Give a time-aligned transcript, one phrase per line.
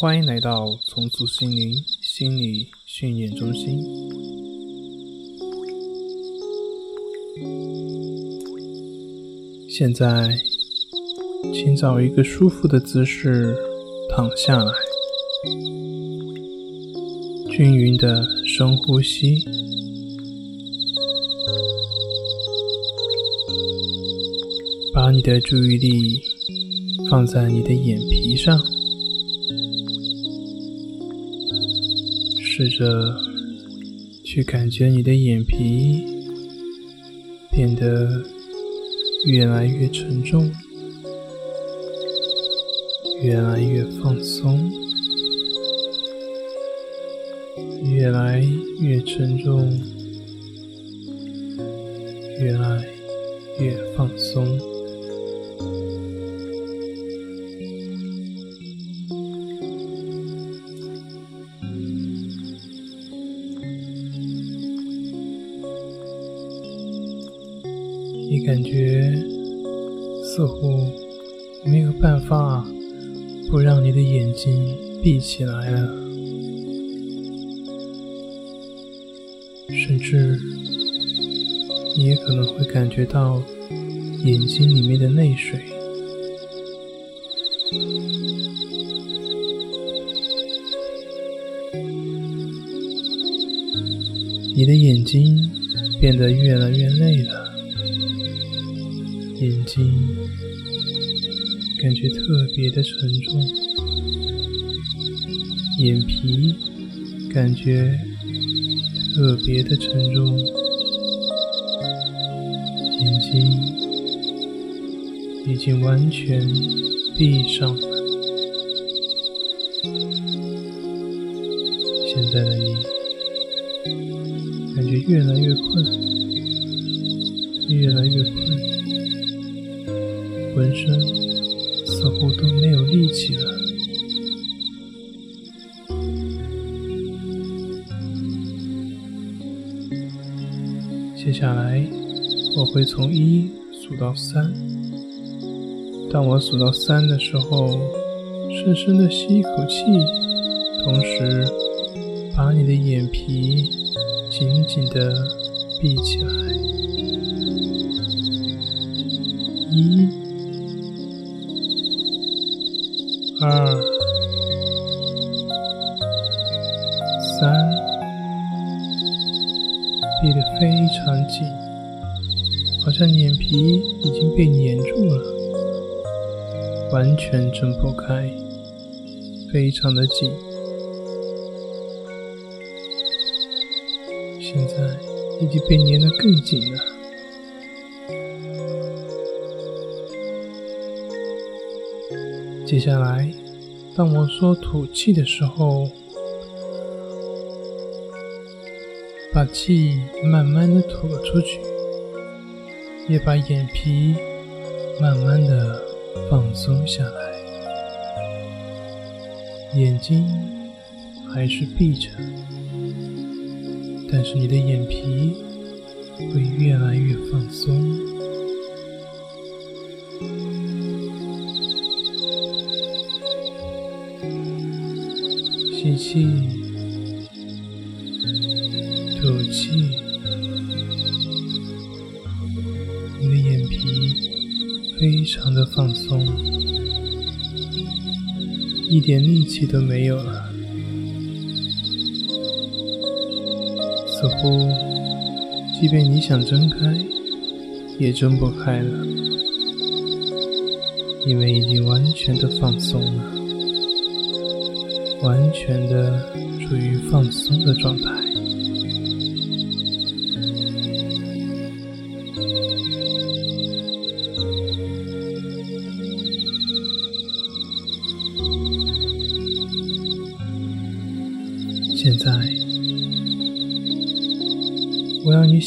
[0.00, 3.80] 欢迎来到重塑心灵心理训练中心。
[9.68, 10.38] 现在，
[11.52, 13.56] 请找一个舒服的姿势
[14.08, 14.72] 躺下来，
[17.50, 19.44] 均匀的深呼吸，
[24.94, 26.22] 把你的注意力
[27.10, 28.56] 放在你的眼皮上。
[32.58, 33.14] 试着
[34.24, 36.02] 去感觉你的眼皮
[37.52, 38.20] 变得
[39.26, 40.50] 越来越沉重，
[43.22, 44.72] 越来越放松，
[47.84, 48.44] 越来
[48.80, 49.80] 越沉重，
[52.40, 52.84] 越来
[53.60, 54.77] 越放松。
[68.30, 69.10] 你感觉
[70.22, 70.86] 似乎
[71.64, 72.62] 没有办法
[73.50, 75.88] 不让你的眼睛闭起来了，
[79.70, 80.38] 甚至
[81.96, 83.42] 你也可能会感觉到
[84.24, 85.58] 眼睛里面的泪水。
[94.54, 95.50] 你的眼睛
[95.98, 97.47] 变得越来越累了。
[99.40, 99.92] 眼睛
[101.80, 103.40] 感觉特别的沉重，
[105.78, 106.56] 眼皮
[107.32, 107.96] 感觉
[109.14, 110.36] 特别的沉重，
[113.00, 113.32] 眼睛
[115.46, 116.44] 已经完全
[117.16, 117.88] 闭上了。
[122.08, 122.74] 现在的你
[124.74, 126.17] 感觉越来越困，
[141.18, 141.84] 接下来，
[142.56, 144.54] 我会从一数到三。
[146.12, 147.76] 当我数到三的时候，
[148.48, 149.82] 深深的吸一口气，
[150.84, 151.44] 同时
[152.36, 153.68] 把你的眼皮
[154.30, 155.12] 紧紧的
[155.80, 156.32] 闭起来。
[159.72, 160.08] 一。
[163.40, 163.77] 二、
[173.00, 175.22] 但眼皮已经被粘住了，
[176.90, 178.28] 完全睁不开，
[179.52, 180.32] 非常的紧。
[184.40, 184.98] 现在
[185.40, 186.80] 已经被粘得更紧了。
[192.66, 193.32] 接下来，
[193.94, 195.88] 当我说吐气的时候，
[199.32, 201.60] 把气慢慢的吐出去，
[203.08, 204.14] 也把眼皮
[205.00, 205.82] 慢慢的
[206.30, 207.32] 放松下来，
[209.74, 210.26] 眼睛
[211.32, 212.10] 还是闭着，
[214.12, 215.34] 但是你的眼皮
[216.18, 217.96] 会越来越放松。
[225.72, 226.57] 吸气，
[235.48, 236.26] 常的放松，
[238.90, 240.44] 一点力气都没有了，
[244.06, 244.68] 似乎
[245.80, 246.94] 即便你想睁开，
[247.98, 249.06] 也睁不开了，
[251.26, 253.22] 因为已经完全的放松了。
[255.22, 256.30] 完全的
[256.60, 258.27] 处于放松的状态。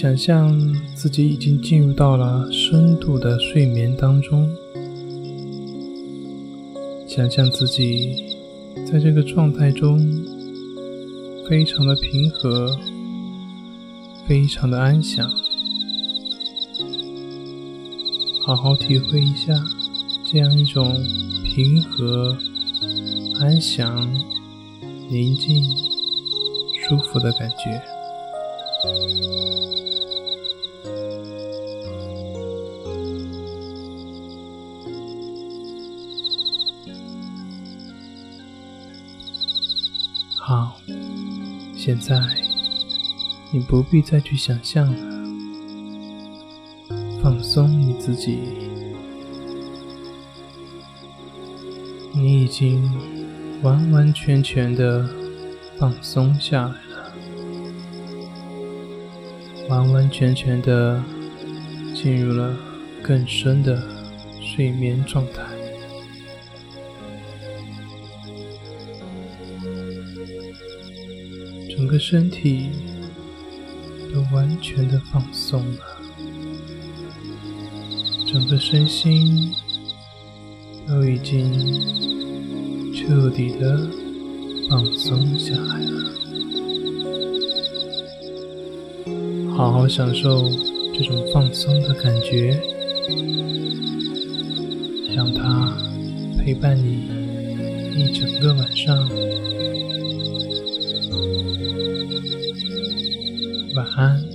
[0.00, 0.58] 想象
[0.94, 4.50] 自己已经进入到了深度的睡眠当中，
[7.06, 8.34] 想象自己。
[8.90, 9.98] 在这个状态中，
[11.46, 12.74] 非常的平和，
[14.26, 15.28] 非常的安详。
[18.40, 19.52] 好好体会一下
[20.24, 20.98] 这样一种
[21.44, 22.34] 平和、
[23.38, 24.10] 安详、
[25.10, 25.62] 宁静、
[26.88, 27.89] 舒服的感觉。
[28.82, 28.88] 好，
[41.76, 42.18] 现在
[43.52, 44.98] 你不必再去想象了，
[47.22, 48.38] 放松你自己，
[52.14, 52.90] 你已经
[53.62, 55.06] 完完全全的
[55.76, 56.79] 放松下来，
[59.70, 61.00] 完完全全的
[61.94, 62.56] 进入了
[63.00, 63.80] 更深的
[64.40, 65.44] 睡眠状态。
[71.68, 72.70] 整个身体
[74.12, 75.78] 都完全的放松了，
[78.26, 79.52] 整个身心
[80.84, 81.52] 都已经
[82.92, 83.88] 彻底的
[84.68, 86.19] 放松下来了。
[89.60, 90.48] 好好享受
[90.94, 92.58] 这种放松的感觉，
[95.14, 95.76] 让它
[96.38, 97.04] 陪伴你
[97.94, 99.06] 一整个晚上。
[103.76, 104.29] 晚安。